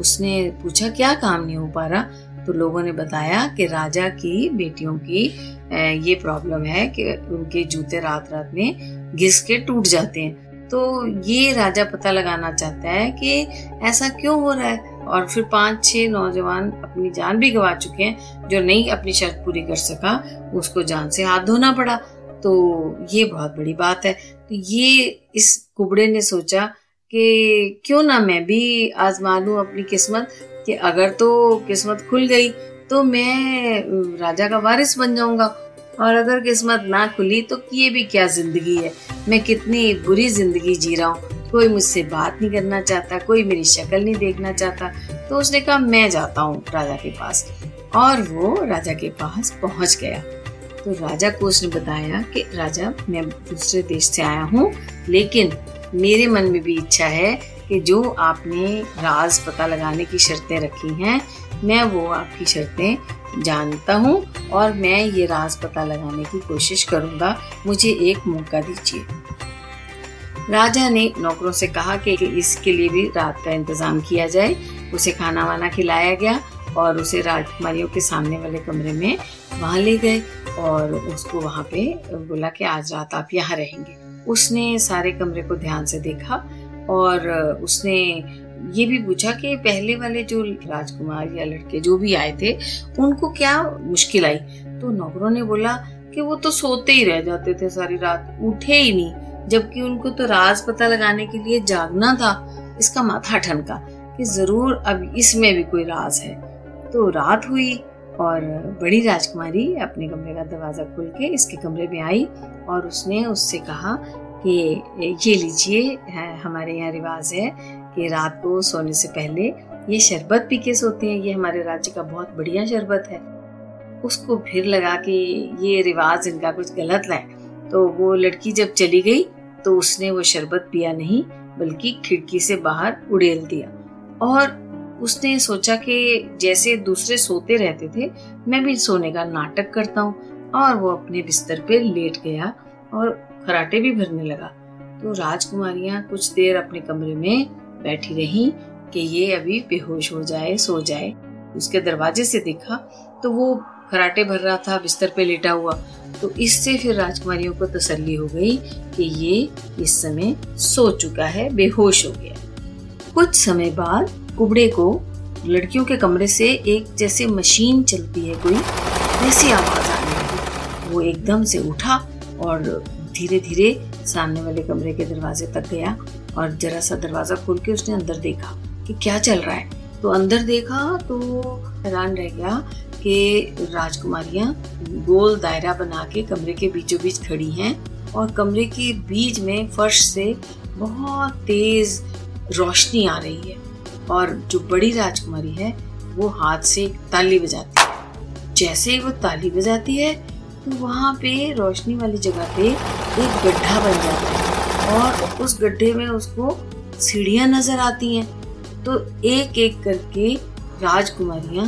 उसने 0.00 0.50
पूछा, 0.62 0.88
क्या 0.90 1.14
काम 1.14 1.44
नहीं 1.46 1.56
हो 1.56 1.66
पा 1.66 1.86
रहा? 1.86 2.02
तो 2.46 2.52
लोगों 2.52 2.82
ने 2.82 2.92
बताया 2.92 3.46
कि 3.56 3.66
राजा 3.66 4.08
की 4.08 4.48
बेटियों 4.48 4.96
की 4.98 5.24
ये 6.04 6.14
प्रॉब्लम 6.14 6.64
है 6.64 6.86
कि 6.88 7.04
उनके 7.30 7.64
जूते 7.64 8.00
रात 8.00 8.32
रात 8.32 8.50
में 8.54 9.16
घिस 9.16 9.40
के 9.42 9.56
टूट 9.58 9.86
जाते 9.86 10.20
हैं। 10.20 10.68
तो 10.68 11.06
ये 11.22 11.52
राजा 11.52 11.84
पता 11.84 12.10
लगाना 12.10 12.52
चाहता 12.52 12.90
है 12.90 13.10
कि 13.12 13.42
ऐसा 13.86 14.08
क्यों 14.10 14.40
हो 14.42 14.52
रहा 14.52 14.68
है? 14.68 14.78
और 15.00 15.26
फिर 15.26 15.44
पाँच 15.44 15.84
छह 15.84 16.08
नौजवान 16.08 16.70
अपनी 16.70 17.10
जान 17.10 17.36
भी 17.36 17.50
गवा 17.50 17.74
चुके 17.74 18.02
हैं, 18.02 18.48
जो 18.48 18.60
नहीं 18.60 18.90
अपनी 18.90 19.12
शर्त 19.12 19.42
पूरी 19.44 19.62
कर 19.62 19.76
सका, 19.76 20.12
उसको 20.54 20.82
जान 20.82 21.10
से 21.10 21.22
हाथ 21.22 21.44
धोना 21.44 21.72
पड़ा। 21.72 21.96
तो 22.42 23.06
ये 23.12 23.24
बहुत 23.24 23.56
बड़ी 23.56 23.72
बात 23.74 24.06
है। 24.06 24.12
तो 24.48 24.54
ये 24.54 25.20
इस 25.34 25.56
कुबड़े 25.76 26.06
ने 26.06 26.20
सोचा 26.20 26.68
कि 27.12 27.80
क्यों 27.84 28.02
ना 28.02 28.18
मैं 28.20 28.44
भी 28.44 28.90
आजमा 28.98 29.38
लूँ 29.38 29.58
अपनी 29.60 29.82
किस्मत 29.82 30.28
कि 30.66 30.74
अगर 30.74 31.10
तो 31.10 31.56
किस्मत 31.68 32.06
खुल 32.10 32.26
गई 32.26 32.48
तो 32.90 33.02
मैं 33.02 33.82
राजा 34.20 34.48
का 34.48 34.58
वारिस 34.58 34.98
बन 34.98 35.14
जाऊँगा। 35.16 35.46
और 36.00 36.14
अगर 36.14 36.40
किस्मत 36.40 36.84
ना 36.86 37.06
खुली 37.06 37.40
तो 37.42 37.60
ये 37.74 37.88
भी 37.90 38.02
क्या 38.04 38.26
ज़िंदगी 38.26 38.76
है? 38.76 38.92
मैं 39.28 39.42
कितनी 39.44 39.92
बुरी 40.06 40.28
ज़िंदगी 40.28 40.74
जी 40.74 40.94
रहा 40.94 41.08
हूँ। 41.08 41.50
कोई 41.50 41.68
मुझसे 41.68 42.02
बात 42.02 42.38
नहीं 42.42 42.50
करना 42.50 42.80
चाहता, 42.80 43.18
कोई 43.18 43.42
मेरी 43.44 43.64
शक्ल 43.64 44.02
नहीं 44.04 44.14
देखना 44.14 44.52
चाहता। 44.52 44.92
तो 45.28 45.38
उसने 45.38 45.60
कहा, 45.60 45.78
मैं 45.78 46.10
जाता 46.10 46.42
हूँ 46.42 46.62
राजा 46.74 46.94
के 46.96 47.10
पास। 47.10 47.46
और 47.96 48.22
वो 48.22 48.54
राजा 48.64 48.92
के 48.92 49.08
पास 49.10 49.50
पहुँच 49.62 49.98
गया। 50.00 50.22
तो 50.84 50.92
राजा 51.00 51.30
को 51.30 51.46
उसने 51.46 51.68
बताया 51.68 52.22
कि, 52.34 52.44
राजा, 52.54 52.92
मैं 53.08 53.28
दूसरे 53.28 53.82
देश 53.82 54.04
से 54.04 54.22
आया 54.22 54.42
हूँ, 54.42 54.72
लेकिन 55.08 55.52
मेरे 55.94 56.26
मन 56.26 56.50
में 56.50 56.60
भी 56.62 56.76
इच्छा 56.78 57.06
है 57.06 57.34
कि 57.68 57.80
जो 57.80 58.02
आपने 58.02 58.80
राज 58.98 59.38
पता 59.38 59.66
लगाने 59.66 60.04
की 60.04 60.18
शर्तें 60.18 60.58
रखी 60.60 60.92
हैं, 60.94 61.20
मैं 61.64 61.82
वो 61.84 62.06
आपकी 62.06 62.44
शर्तें 62.44 63.42
जानता 63.42 63.94
हूँ 63.94 64.22
और 64.52 64.72
मैं 64.72 64.98
ये 64.98 65.26
राज 65.26 65.56
पता 65.56 65.84
लगाने 65.84 66.24
की 66.24 66.40
कोशिश 66.40 66.84
करूँगा। 66.84 67.36
मुझे 67.66 67.90
एक 68.02 68.26
मौका 68.26 68.60
दीजिए। 68.60 69.04
राजा 70.50 70.88
ने 70.88 71.12
नौकरों 71.18 71.52
से 71.52 71.66
कहा 71.66 71.96
कि 71.96 72.14
इसके 72.14 72.72
लिए 72.72 72.88
भी 72.88 73.06
रात 73.16 73.42
का 73.44 73.50
इंतज़ाम 73.50 74.00
किया 74.00 74.26
जाए। 74.26 74.56
उसे 74.94 75.12
खाना 75.12 75.46
वाना 75.46 75.68
खिलाया 75.68 76.14
गया 76.14 76.40
और 76.76 76.98
उसे 76.98 77.20
राजकुमारियों 77.20 77.88
के 77.88 78.00
सामने 78.00 78.38
वाले 78.38 78.58
कमरे 78.58 78.92
में 78.92 79.16
वहाँ 79.60 79.78
ले 79.78 79.96
गए 79.98 80.20
और 80.58 80.94
उसको 80.94 81.40
वहाँ 81.40 81.64
पे 81.64 81.86
बोला 82.10 82.48
कि 82.48 82.64
आज 82.64 82.92
रात 82.92 83.14
आप 83.14 83.28
यहाँ 83.34 83.56
रहेंगे। 83.56 84.09
उसने 84.28 84.78
सारे 84.78 85.12
कमरे 85.12 85.42
को 85.42 85.56
ध्यान 85.56 85.84
से 85.84 86.00
देखा 86.00 86.44
और 86.90 87.28
उसने 87.62 87.96
ये 88.74 88.84
भी 88.86 88.98
पूछा 88.98 89.30
कि 89.32 89.56
पहले 89.56 89.94
वाले 89.96 90.22
जो 90.22 90.42
राजकुमार 90.42 91.32
या 91.34 91.44
लड़के 91.44 91.80
जो 91.80 91.96
भी 91.98 92.14
आए 92.14 92.36
थे, 92.42 92.52
उनको 92.98 93.30
क्या 93.32 93.62
मुश्किल 93.80 94.24
आई? 94.26 94.36
तो 94.80 94.90
नौकरों 94.90 95.30
ने 95.30 95.42
बोला 95.42 95.72
कि 96.14 96.20
वो 96.20 96.34
तो 96.34 96.50
सोते 96.50 96.92
ही 96.92 97.04
रह 97.04 97.20
जाते 97.20 97.54
थे 97.54 97.70
सारी 97.70 97.96
रात, 97.96 98.38
उठे 98.42 98.74
ही 98.74 98.92
नहीं, 98.92 99.48
जबकि 99.48 99.80
उनको 99.80 100.10
तो 100.10 100.26
राज 100.26 100.60
पता 100.66 100.86
लगाने 100.86 101.26
के 101.26 101.38
लिए 101.38 101.60
जागना 101.60 102.14
था। 102.14 102.76
इसका 102.80 103.02
माथा 103.02 103.38
ठनका 103.38 103.74
कि 104.16 104.24
ज़रूर 104.24 104.74
अब 104.86 105.14
इसमें 105.18 105.54
भी 105.54 105.62
कोई 105.62 105.84
राज 105.84 106.20
है। 106.20 106.34
तो 106.92 107.08
रात 107.08 107.48
हुई 107.48 107.72
और 108.20 108.44
बड़ी 108.80 109.00
राजकुमारी 109.00 109.66
अपने 109.82 110.08
कमरे 110.08 110.34
का 110.34 110.44
दरवाज़ा 110.46 110.84
खोल 110.86 111.06
के 111.18 111.26
इसके 111.34 111.56
कमरे 111.56 111.86
में 111.88 112.00
आई 112.02 112.24
और 112.68 112.86
उसने 112.86 113.24
उससे 113.24 113.58
कहा 113.60 113.96
कि, 114.42 114.82
ये 114.98 115.34
लीजिए 115.34 115.96
हमारे 116.42 116.76
यहाँ 116.78 116.90
रिवाज 116.92 117.32
है 117.34 117.50
कि 117.94 118.08
रात 118.08 118.40
को 118.42 118.60
सोने 118.62 118.92
से 118.92 119.08
पहले 119.08 119.52
ये 119.88 119.98
शरबत 120.00 120.46
पी 120.50 120.58
के 120.58 120.74
सोते 120.74 121.10
हैं। 121.10 121.18
ये 121.18 121.32
हमारे 121.32 121.62
राज्य 121.62 121.92
का 121.92 122.02
बहुत 122.04 122.34
बढ़िया 122.36 122.64
शरबत 122.66 123.08
है। 123.10 123.18
उसको 124.04 124.36
फिर 124.46 124.64
लगा 124.66 124.94
कि 124.98 125.12
ये 125.60 125.80
रिवाज 125.82 126.28
इनका 126.28 126.50
कुछ 126.52 126.74
गलत 126.74 127.08
है। 127.10 127.22
तो 127.70 127.86
वो 127.88 128.14
लड़की 128.16 128.52
जब 128.52 128.72
चली 128.72 129.00
गई 129.02 129.22
तो 129.64 129.76
उसने 129.78 130.10
वो 130.10 130.22
शरबत 130.24 130.68
पिया 130.72 130.92
नहीं, 130.92 131.22
बल्कि 131.58 131.92
खिड़की 132.04 132.40
से 132.40 132.56
बाहर 132.58 132.96
उड़ेल 133.12 133.44
दिया। 133.46 133.68
और 134.22 134.48
उसने 135.02 135.38
सोचा 135.38 135.76
कि 135.76 136.30
जैसे 136.40 136.76
दूसरे 136.76 137.16
सोते 137.16 137.56
रहते 137.56 137.88
थे, 137.88 138.10
मैं 138.48 138.62
भी 138.64 138.76
सोने 138.76 139.12
का 139.12 139.24
नाटक 139.24 139.70
करता 139.70 140.00
हूँ। 140.00 140.50
और 140.54 140.74
वो 140.76 140.90
अपने 140.90 141.22
बिस्तर 141.22 141.60
पे 141.60 141.78
लेट 141.78 142.16
गया 142.24 142.52
और 142.94 143.10
खराटे 143.46 143.80
भी 143.80 143.90
भरने 143.92 144.24
लगा। 144.24 144.46
तो 145.02 145.12
राजकुमारियाँ 145.12 146.02
कुछ 146.02 146.32
देर 146.32 146.56
अपने 146.56 146.80
कमरे 146.80 147.14
में 147.14 147.46
बैठी 147.82 148.14
रही 148.14 148.52
कि 148.92 149.00
ये 149.00 149.32
अभी 149.32 149.60
बेहोश 149.60 150.12
हो 150.12 150.22
जाए, 150.22 150.56
सो 150.56 150.80
जाए। 150.80 151.12
उसके 151.56 151.80
दरवाजे 151.80 152.24
से 152.24 152.38
देखा 152.38 152.76
तो 153.22 153.30
वो 153.30 153.54
खराटे 153.90 154.24
भर 154.24 154.38
रहा 154.38 154.56
था, 154.56 154.78
बिस्तर 154.78 155.12
पे 155.16 155.24
लेटा 155.24 155.50
हुआ। 155.50 155.72
तो 156.22 156.30
इससे 156.30 156.76
फिर 156.78 156.94
राजकुमारियों 156.94 157.54
को 157.54 157.66
तसल्ली 157.66 158.14
हो 158.14 158.26
गई 158.26 158.56
कि 158.96 159.02
ये 159.02 159.48
इस 159.82 160.02
समय 160.02 160.36
सो 160.56 160.90
चुका 160.90 161.26
है, 161.26 161.48
बेहोश 161.50 162.06
हो 162.06 162.12
गया। 162.12 162.34
कुछ 163.14 163.34
समय 163.34 163.70
बाद 163.70 164.10
कुबड़े 164.40 164.66
को 164.68 164.84
लड़कियों 165.46 165.84
के 165.84 165.96
कमरे 165.96 166.26
से 166.26 166.46
एक 166.68 166.94
जैसे 166.98 167.26
मशीन 167.26 167.82
चलती 167.82 168.20
है 168.20 168.34
कोई, 168.34 168.54
वैसी 168.54 169.50
आवाज़ 169.52 169.90
आने 169.90 170.12
लगी। 170.12 170.92
वो 170.92 171.00
एकदम 171.00 171.44
से 171.44 171.58
उठा 171.68 171.96
और 172.40 172.62
धीरे 173.14 173.40
धीरे 173.40 173.68
सामने 174.06 174.42
वाले 174.42 174.62
कमरे 174.62 174.92
के 174.94 175.04
दरवाजे 175.04 175.46
तक 175.46 175.68
गया 175.70 175.96
और 176.38 176.56
जरा 176.56 176.80
सा 176.80 176.96
दरवाज़ा 176.96 177.36
खोल 177.36 177.58
के 177.58 177.72
उसने 177.72 177.94
अंदर 177.94 178.18
देखा 178.18 178.56
कि 178.86 178.94
क्या 179.02 179.18
चल 179.18 179.38
रहा 179.38 179.54
है। 179.54 179.68
तो 180.02 180.08
अंदर 180.08 180.42
देखा 180.44 180.80
तो 181.08 181.20
हैरान 181.84 182.16
रह 182.16 182.28
गया 182.36 182.56
कि 183.02 183.54
राजकुमारियाँ 183.60 184.52
गोल 185.06 185.38
दायरा 185.40 185.74
बना 185.74 186.08
के 186.14 186.22
कमरे 186.22 186.52
के 186.54 186.68
बीचों 186.68 187.02
बीच 187.02 187.26
खड़ी 187.26 187.50
हैं 187.52 187.74
और 188.12 188.30
कमरे 188.32 188.64
के 188.68 188.92
बीच 189.08 189.40
में 189.40 189.68
फर्श 189.70 190.04
से 190.04 190.34
बहुत 190.76 191.32
तेज 191.46 192.00
रोशनी 192.56 193.06
आ 193.06 193.18
रही 193.18 193.50
है। 193.50 193.69
और 194.10 194.34
जो 194.50 194.60
बड़ी 194.70 194.90
राजकुमारी 194.92 195.52
है, 195.52 195.70
वो 196.10 196.28
हाथ 196.30 196.62
से 196.64 196.86
ताली 197.12 197.38
बजाती 197.38 197.80
है। 197.80 198.54
जैसे 198.56 198.90
ही 198.90 198.98
वो 199.00 199.10
ताली 199.22 199.50
बजाती 199.50 199.96
है 199.96 200.14
तो 200.64 200.70
वहाँ 200.78 201.12
पे 201.14 201.52
रोशनी 201.54 201.94
वाली 201.94 202.18
जगह 202.18 202.56
पे 202.56 202.62
एक 202.62 203.42
गड्ढा 203.44 203.80
बन 203.80 203.92
जाता 204.02 204.30
है 204.30 204.40
और 204.94 205.42
उस 205.42 205.60
गड्ढे 205.60 205.92
में 205.94 206.06
उसको 206.08 206.56
सीढ़ियाँ 207.00 207.46
नज़र 207.48 207.78
आती 207.80 208.14
हैं। 208.16 208.26
तो 208.84 208.98
एक 209.26 209.58
एक 209.58 209.82
करके 209.82 210.34
राजकुमारियाँ 210.82 211.66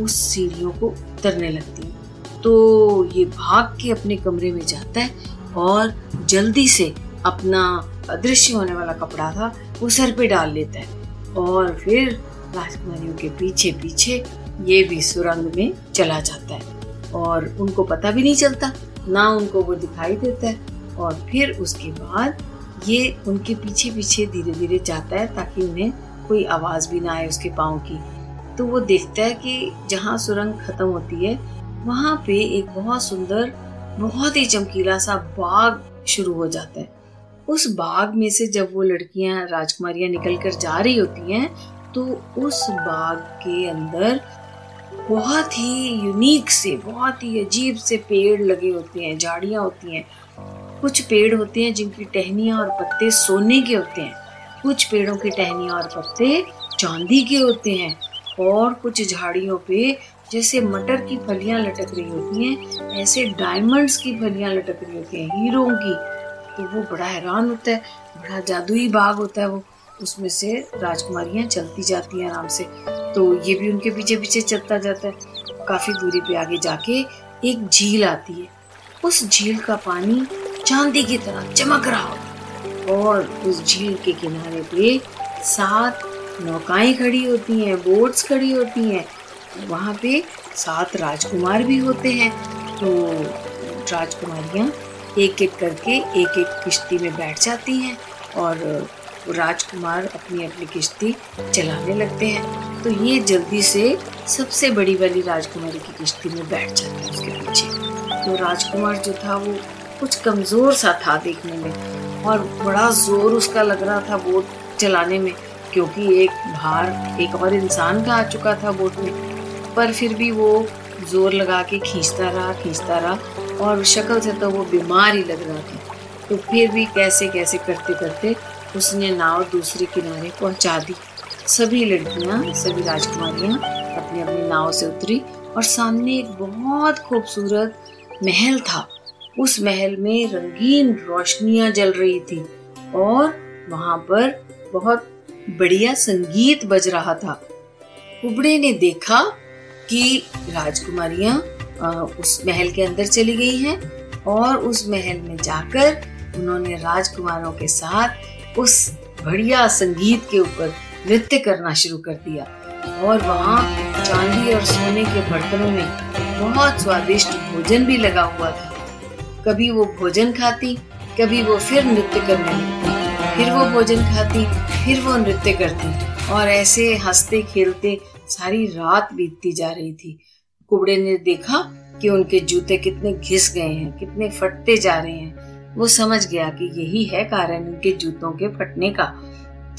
उस 0.00 0.14
सीढ़ियों 0.24 0.70
को 0.70 0.88
उतरने 0.88 1.50
लगती 1.50 1.82
हैं। 1.82 2.40
तो 2.42 3.04
ये 3.12 3.24
भाग 3.26 3.76
के 3.82 3.90
अपने 3.90 4.16
कमरे 4.16 4.50
में 4.52 4.64
जाता 4.66 5.00
है 5.00 5.54
और 5.56 5.92
जल्दी 6.26 6.66
से 6.68 6.92
अपना 7.26 7.62
अदृश्य 8.10 8.54
होने 8.54 8.74
वाला 8.74 8.92
कपड़ा 8.94 9.30
था, 9.32 9.52
वो 9.80 9.88
सर 9.88 10.12
पे 10.12 10.26
डाल 10.26 10.50
लेता 10.50 10.78
है। 10.78 11.01
और 11.36 11.74
फिर 11.74 12.20
राजकुमारियों 12.56 13.14
के 13.14 13.28
पीछे 13.28 13.72
पीछे 13.72 14.24
ये 14.64 14.84
भी 14.84 15.02
सुरंग 15.02 15.52
में 15.56 15.72
चला 15.94 16.20
जाता 16.20 16.54
है। 16.54 16.62
और 17.12 17.56
उनको 17.60 17.82
पता 17.82 18.10
भी 18.10 18.22
नहीं 18.22 18.34
चलता, 18.34 18.72
ना 19.08 19.28
उनको 19.28 19.62
वो 19.62 19.74
दिखाई 19.74 20.16
देता 20.16 20.46
है। 20.46 20.60
और 20.98 21.14
फिर 21.14 21.50
उसके 21.50 21.88
बाद 21.88 22.42
ये 22.88 23.16
उनके 23.28 23.54
पीछे 23.54 23.90
पीछे 23.90 24.26
धीरे 24.26 24.52
धीरे 24.52 24.78
जाता 24.78 25.16
है 25.16 25.34
ताकि 25.34 25.62
उन्हें 25.62 25.92
कोई 26.28 26.44
आवाज़ 26.44 26.90
भी 26.90 27.00
ना 27.00 27.12
आए 27.12 27.28
उसके 27.28 27.48
पाँव 27.48 27.78
की। 27.78 27.98
तो 28.56 28.66
वो 28.66 28.80
देखता 28.80 29.22
है 29.22 29.34
कि 29.34 29.72
जहाँ 29.90 30.18
सुरंग 30.18 30.54
खत्म 30.54 30.84
होती 30.84 31.26
है, 31.26 31.36
वहाँ 31.84 32.16
पे 32.26 32.58
एक 32.58 32.66
बहुत 32.66 33.02
सुंदर, 33.02 33.52
बहुत 34.00 34.36
ही 34.36 34.46
चमकीला 34.46 34.98
सा 34.98 35.16
बाग 35.16 36.04
शुरू 36.06 36.32
हो 36.32 36.48
जाता 36.48 36.80
है। 36.80 37.01
उस 37.48 37.66
बाग 37.66 38.14
में 38.14 38.28
से 38.30 38.46
जब 38.46 38.74
वो 38.74 38.82
लड़कियाँ 38.82 39.46
राजकुमारियाँ 39.46 40.10
निकल 40.10 40.36
कर 40.36 40.50
जा 40.50 40.78
रही 40.78 40.98
होती 40.98 41.32
हैं 41.32 41.48
तो 41.92 42.04
उस 42.38 42.66
बाग 42.70 43.18
के 43.18 43.68
अंदर 43.68 44.20
बहुत 45.08 45.58
ही 45.58 45.88
यूनिक 45.88 46.50
से, 46.50 46.76
बहुत 46.76 47.22
ही 47.22 47.44
अजीब 47.44 47.76
से 47.76 47.96
पेड़ 47.96 48.40
लगे 48.42 48.70
होते 48.70 49.00
हैं, 49.00 49.18
झाड़ियाँ 49.18 49.62
होती 49.62 49.96
हैं। 49.96 50.04
कुछ 50.80 51.00
पेड़ 51.00 51.34
होते 51.34 51.62
हैं 51.64 51.74
जिनकी 51.74 52.04
टहनियाँ 52.04 52.58
और 52.60 52.68
पत्ते 52.70 53.10
सोने 53.10 53.60
के 53.62 53.74
होते 53.74 54.00
हैं। 54.00 54.14
कुछ 54.62 54.84
पेड़ों 54.84 55.16
की 55.16 55.30
टहनियाँ 55.30 55.76
और 55.76 55.88
पत्ते 55.96 56.44
चांदी 56.78 57.22
के 57.22 57.36
होते 57.36 57.70
हैं 57.70 57.96
और 58.40 58.74
कुछ 58.74 59.02
झाड़ियों 59.10 59.58
पे 59.58 59.98
जैसे 60.32 60.60
मटर 60.60 60.96
की 60.96 61.16
फलियाँ 61.18 61.60
लटक 61.60 61.94
रही 61.94 62.08
होती 62.08 62.44
हैं, 62.44 62.90
ऐसे 63.00 63.24
डायमंड्स 63.24 63.96
की 63.96 64.14
फलियाँ 64.16 64.54
लटक 64.54 64.78
रही 64.82 64.96
होती 64.96 65.22
हैं, 65.22 65.42
हीरों 65.42 65.68
की। 65.70 66.11
तो 66.56 66.62
वो 66.62 66.82
बड़ा 66.82 67.04
हैरान 67.04 67.48
होता 67.48 67.70
है, 67.70 67.82
बड़ा 68.18 68.40
जादुई 68.40 68.88
बाग 68.88 69.16
होता 69.16 69.40
है 69.40 69.48
वो। 69.48 69.62
उसमें 70.02 70.28
से 70.28 70.68
राजकुमारियाँ 70.74 71.46
चलती 71.46 71.82
जाती 71.82 72.20
हैं 72.20 72.30
आराम 72.30 72.48
से। 72.48 72.64
तो 73.14 73.42
ये 73.42 73.54
भी 73.54 73.72
उनके 73.72 73.90
पीछे 73.90 74.16
पीछे 74.16 74.40
चलता 74.40 74.78
जाता 74.78 75.08
है। 75.08 75.14
काफ़ी 75.68 75.92
दूरी 75.92 76.20
पे 76.20 76.36
आगे 76.36 76.58
जाके 76.58 77.00
एक 77.48 77.68
झील 77.68 78.04
आती 78.04 78.32
है। 78.32 78.48
उस 79.04 79.28
झील 79.28 79.58
का 79.58 79.76
पानी 79.76 80.26
चांदी 80.66 81.02
की 81.02 81.18
तरह 81.18 81.52
चमक 81.52 81.86
रहा 81.86 82.02
होता 82.02 82.94
और 82.94 83.22
उस 83.46 83.64
झील 83.64 83.94
के 83.94 84.12
किनारे 84.12 84.62
पे 84.62 84.98
सात 85.44 86.02
नौकाएँ 86.42 86.94
खड़ी 86.94 87.24
होती 87.24 87.64
हैं, 87.64 87.76
बोट्स 87.78 88.28
खड़ी 88.28 88.52
होती 88.52 88.88
हैं। 88.90 89.04
वहाँ 89.68 89.94
पे 89.94 90.22
सात 90.56 90.96
राजकुमार 90.96 91.62
भी 91.62 91.78
होते 91.78 92.12
हैं। 92.12 92.30
तो 92.76 93.12
राजकुमारियाँ 93.92 94.72
एक 95.18 95.42
एक 95.42 95.56
करके 95.56 95.96
एक 96.20 96.38
एक 96.38 96.60
किश्ती 96.64 96.98
में 96.98 97.14
बैठ 97.16 97.40
जाती 97.40 97.76
हैं 97.76 97.96
और 98.36 98.88
राजकुमार 99.28 100.04
अपनी 100.04 100.44
अपनी 100.44 100.66
किश्ती 100.66 101.14
चलाने 101.52 101.94
लगते 101.94 102.26
हैं। 102.26 102.82
तो 102.82 102.90
ये 103.04 103.18
जल्दी 103.20 103.62
से 103.62 103.96
सबसे 104.28 104.70
बड़ी 104.70 104.94
वाली 104.94 105.20
राजकुमारी 105.22 105.78
की 105.78 105.92
किश्ती 105.98 106.28
में 106.28 106.48
बैठ 106.48 106.72
जाती 106.72 107.04
है 107.04 107.10
उसके 107.10 107.30
पीछे। 107.30 107.66
तो 108.24 108.36
राजकुमार 108.36 108.96
जो 108.96 109.12
था, 109.14 109.36
वो 109.36 109.54
कुछ 110.00 110.20
कमज़ोर 110.20 110.72
सा 110.74 110.98
था 111.06 111.16
देखने 111.16 111.56
में 111.56 112.22
और 112.24 112.38
बड़ा 112.64 112.90
ज़ोर 112.90 113.32
उसका 113.32 113.62
लग 113.62 113.82
रहा 113.82 114.00
था 114.00 114.16
बोट 114.20 114.46
चलाने 114.78 115.18
में, 115.18 115.32
क्योंकि 115.72 116.22
एक 116.22 116.30
भार, 116.54 117.20
एक 117.20 117.34
और 117.34 117.54
इंसान 117.54 118.04
का 118.04 118.14
आ 118.14 118.22
चुका 118.22 118.54
था 118.62 118.72
बोट 118.72 118.96
में। 118.96 119.12
पर 119.74 119.92
फिर 119.92 120.14
भी 120.14 120.30
वो 120.30 120.66
ज़ोर 121.10 121.32
लगा 121.32 121.62
के 121.62 121.78
खींचता 121.78 122.30
रहा 122.30 122.52
खींचता 122.54 122.98
रहा 122.98 123.14
और 123.62 123.84
शक्ल 123.84 124.20
से 124.20 124.32
तो 124.32 124.50
वो 124.50 124.64
बीमार 124.64 125.14
ही 125.16 125.22
लग 125.24 125.48
रहा 125.48 125.62
था। 125.62 126.26
तो 126.28 126.36
फिर 126.36 126.70
भी 126.70 126.84
कैसे 126.84 127.28
कैसे 127.28 127.58
करते 127.58 127.94
करते 127.94 128.34
उसने 128.76 129.10
नाव 129.10 129.42
दूसरे 129.44 129.86
किनारे 129.86 130.30
पहुँचा 130.40 130.78
दी। 130.78 130.94
सभी 131.46 131.84
लड़कियाँ, 131.84 132.42
सभी 132.54 132.82
राजकुमारियाँ 132.82 133.58
अपनी 133.96 134.22
अपनी 134.22 134.48
नाव 134.48 134.72
से 134.72 134.86
उतरी 134.86 135.20
और 135.56 135.62
सामने 135.62 136.16
एक 136.18 136.30
बहुत 136.38 136.98
खूबसूरत 136.98 138.20
महल 138.24 138.58
था। 138.60 138.86
उस 139.40 139.60
महल 139.60 139.96
में 139.96 140.32
रंगीन 140.32 140.92
रोशनियाँ 141.08 141.70
जल 141.70 141.92
रही 141.92 142.20
थी 142.20 142.38
और 142.94 143.34
वहाँ 143.70 143.96
पर 144.10 144.44
बहुत 144.72 145.08
बढ़िया 145.50 145.94
संगीत 145.94 146.64
बज 146.64 146.88
रहा 146.88 147.14
था। 147.14 147.32
कुबड़े 148.22 148.58
ने 148.58 148.72
देखा 148.72 149.22
कि 149.88 150.22
राजकुमारियाँ 150.50 151.38
उस 152.20 152.42
महल 152.46 152.70
के 152.70 152.82
अंदर 152.82 153.06
चली 153.06 153.36
गई 153.36 153.56
हैं 153.56 153.80
और 154.22 154.56
उस 154.56 154.88
महल 154.88 155.20
में 155.20 155.36
जाकर 155.36 156.02
उन्होंने 156.36 156.76
राजकुमारों 156.76 157.52
के 157.52 157.68
साथ 157.68 158.58
उस 158.58 158.92
बढ़िया 159.24 159.66
संगीत 159.68 160.22
के 160.30 160.38
ऊपर 160.38 160.72
नृत्य 161.08 161.38
करना 161.38 161.74
शुरू 161.74 161.98
कर 161.98 162.12
दिया। 162.12 162.44
और 163.02 163.22
वहाँ 163.22 163.62
चांदी 164.04 164.52
और 164.54 164.64
सोने 164.64 165.04
के 165.04 165.20
बर्तनों 165.30 165.70
में 165.70 165.86
बहुत 166.40 166.80
स्वादिष्ट 166.80 167.28
भोजन 167.28 167.84
भी 167.84 167.96
लगा 167.96 168.22
हुआ 168.22 168.50
था। 168.50 168.72
कभी 169.46 169.70
वो 169.70 169.84
भोजन 169.84 170.32
खाती, 170.32 170.74
कभी 171.20 171.42
वो 171.42 171.58
फिर 171.58 171.84
नृत्य 171.84 172.20
करने 172.20 172.52
लगती, 172.52 173.34
फिर 173.36 173.52
वो 173.52 173.64
भोजन 173.64 174.02
खाती, 174.02 174.44
फिर 174.84 175.00
वो 175.00 175.16
नृत्य 175.16 175.52
करती। 175.52 176.12
और 176.32 176.48
ऐसे 176.48 176.96
हँसते 176.96 177.42
खेलते 177.42 178.00
सारी 178.28 178.66
रात 178.66 179.08
बीतती 179.14 179.52
जा 179.52 179.68
रही 179.68 179.92
थी। 179.92 180.18
कुबड़े 180.72 180.96
ने 180.96 181.16
देखा 181.16 181.58
कि 182.02 182.08
उनके 182.08 182.38
जूते 182.40 182.76
कितने 182.76 183.12
घिस 183.12 183.52
गए 183.54 183.60
हैं, 183.60 183.98
कितने 183.98 184.28
फटते 184.30 184.76
जा 184.76 184.94
रहे 184.94 185.12
हैं। 185.12 185.74
वो 185.74 185.86
समझ 185.86 186.26
गया 186.26 186.48
कि 186.50 186.70
यही 186.80 187.04
है 187.04 187.24
कारण 187.24 187.66
उनके 187.66 187.92
जूतों 187.92 188.30
के 188.32 188.48
फटने 188.48 188.90
का। 188.90 189.04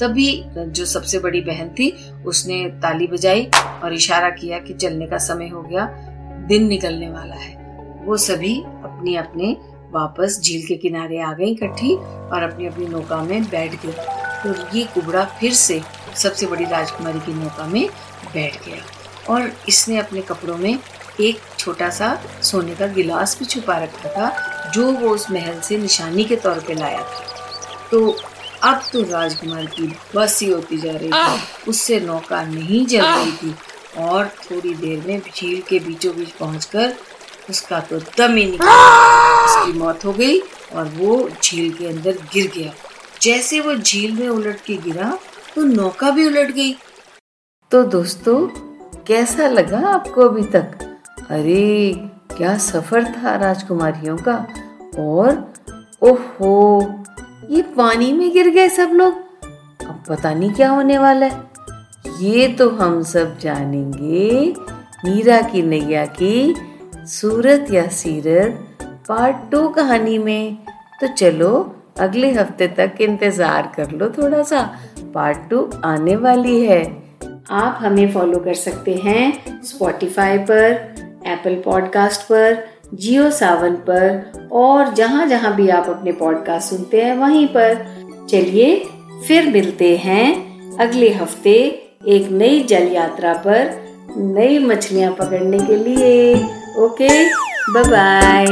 तभी 0.00 0.44
जो 0.48 0.84
सबसे 0.84 1.18
बड़ी 1.18 1.40
बहन 1.40 1.68
थी, 1.68 1.90
उसने 2.26 2.64
ताली 2.82 3.06
बजाई 3.06 3.48
और 3.82 3.94
इशारा 3.94 4.30
किया 4.30 4.58
कि 4.58 4.74
चलने 4.74 5.06
का 5.06 5.18
समय 5.18 5.48
हो 5.48 5.62
गया, 5.62 5.86
दिन 6.48 6.66
निकलने 6.66 7.10
वाला 7.10 7.34
है। 7.34 7.52
वो 8.04 8.16
सभी 8.16 8.58
अपने 8.60 9.16
अपने 9.16 9.56
वापस 9.92 10.40
झील 10.44 10.66
के 10.66 10.76
किनारे 10.76 11.20
आ 11.20 11.32
गई 11.32 11.50
इकट्ठी 11.50 11.94
और 11.94 12.42
अपनी 12.42 12.66
अपनी 12.66 12.86
नौका 12.86 13.22
में 13.22 13.42
बैठ 13.44 13.86
गई। 13.86 13.92
तो 14.44 14.78
ये 14.78 14.84
कुबड़ा 14.84 15.24
फिर 15.40 15.52
से 15.52 15.80
सबसे 16.16 16.46
बड़ी 16.46 16.64
राजकुमारी 16.64 17.18
की 17.18 17.34
नौका 17.34 17.66
में 17.66 17.86
बैठ 18.34 18.66
गया। 18.66 18.82
और 19.28 19.52
इसने 19.68 19.98
अपने 19.98 20.20
कपड़ों 20.22 20.56
में 20.56 20.78
एक 21.20 21.40
छोटा 21.58 21.88
सा 21.90 22.14
सोने 22.42 22.74
का 22.74 22.86
गिलास 22.94 23.38
भी 23.38 23.44
छुपा 23.44 23.76
रखा 23.78 24.08
था, 24.08 24.70
जो 24.70 24.90
वो 24.92 25.08
उस 25.08 25.30
महल 25.30 25.60
से 25.60 25.78
निशानी 25.78 26.24
के 26.24 26.36
तौर 26.36 26.60
पे 26.66 26.74
लाया 26.74 27.02
था। 27.02 27.88
तो 27.90 28.16
अब 28.62 28.82
तो 28.92 29.02
राजकुमार 29.02 29.66
की 29.66 29.92
बस 30.14 30.38
ही 30.42 30.50
होती 30.50 30.78
जा 30.78 30.92
रही 30.92 31.10
थी। 31.10 31.70
उससे 31.70 32.00
नौका 32.00 32.42
नहीं 32.44 32.84
चल 32.86 33.04
रही 33.04 33.32
थी 33.32 33.54
और 34.02 34.28
थोड़ी 34.50 34.74
देर 34.74 35.04
में 35.06 35.20
झील 35.20 35.60
के 35.68 35.78
बीचों 35.78 36.14
बीच 36.16 36.30
पहुंचकर 36.30 36.94
उसका 37.50 37.80
तो 37.80 37.98
दम 38.18 38.36
ही 38.36 38.44
निकल। 38.44 38.66
उसकी 38.66 39.78
मौत 39.78 40.04
हो 40.04 40.12
गई 40.12 40.38
और 40.38 40.88
वो 40.96 41.28
झील 41.42 41.72
के 41.72 41.86
अंदर 41.86 42.18
गिर 42.32 42.50
गया। 42.56 42.72
जैसे 43.22 43.60
वो 43.60 43.74
झील 43.74 44.12
में 44.12 44.28
उलट 44.28 44.60
के 44.66 44.76
गिरा 44.76 45.18
तो 45.54 45.62
नौका 45.64 46.10
भी 46.10 46.26
उलट 46.26 46.50
गई। 46.50 46.72
तो 47.72 47.82
दोस्तों 47.90 48.46
कैसा 49.06 49.48
लगा 49.48 49.78
आपको 49.78 50.22
अभी 50.22 50.42
तक? 50.42 50.70
अरे, 51.30 51.94
क्या 52.36 52.58
सफ़र 52.58 53.04
था 53.04 53.36
राजकुमारियों 53.36 54.16
का? 54.16 54.46
और, 54.98 55.52
ओहो, 56.02 56.82
ये 57.50 57.62
पानी 57.62 58.12
में 58.12 58.32
गिर 58.32 58.50
गए 58.50 58.68
सब 58.68 58.90
लोग। 58.92 59.14
अब 59.88 60.02
पता 60.08 60.34
नहीं 60.34 60.50
क्या 60.50 60.70
होने 60.70 60.98
वाला 60.98 61.26
है। 61.26 61.50
ये 62.20 62.48
तो 62.48 62.70
हम 62.70 63.02
सब 63.02 63.38
जानेंगे, 63.38 64.54
मीरा 65.04 65.40
की 65.40 65.62
नैया 65.62 66.06
की 66.06 66.54
सूरत 66.96 67.66
या 67.70 67.86
सीरत 67.86 68.78
पार्ट 69.08 69.36
टू 69.52 69.68
कहानी 69.68 70.18
में। 70.18 70.58
तो 71.00 71.06
चलो, 71.06 71.76
अगले 71.98 72.32
हफ़्ते 72.32 72.68
तक 72.68 72.94
इंतज़ार 73.00 73.72
कर 73.76 73.90
लो 73.90 74.08
थोड़ा 74.08 74.42
सा। 74.42 74.78
पार्ट 75.14 75.38
टू 75.50 75.70
आने 75.84 76.16
वाली 76.16 76.66
है। 76.66 77.03
आप 77.50 77.78
हमें 77.80 78.12
फॉलो 78.12 78.38
कर 78.38 78.54
सकते 78.54 78.94
हैं 78.94 79.32
स्पॉटिफाई 79.62 80.38
पर 80.38 80.94
एप्पल 81.26 81.54
पॉडकास्ट 81.54 82.20
पर 82.20 82.64
जियो 82.94 83.30
सावन 83.30 83.74
पर, 83.74 84.32
और 84.52 84.94
जहाँ 84.94 85.26
जहाँ 85.26 85.54
भी 85.54 85.68
आप 85.68 85.88
अपने 85.88 86.12
पॉडकास्ट 86.12 86.70
सुनते 86.70 87.02
हैं, 87.02 87.16
वहीं 87.16 87.46
पर। 87.46 87.74
चलिए, 88.30 88.84
फिर 89.28 89.46
मिलते 89.46 89.96
हैं 89.96 90.54
अगले 90.76 91.10
हफ़्ते 91.10 91.88
एक 92.08 92.28
नई 92.30 92.62
जल 92.62 92.82
यात्रा 92.82 93.34
पर 93.34 93.84
नई 94.16 94.58
मछलियाँ 94.58 95.12
पकड़ने 95.12 95.58
के 95.58 95.76
लिए। 95.76 96.34
Okay 96.78 97.24
bye 97.72 97.84
bye 97.84 98.46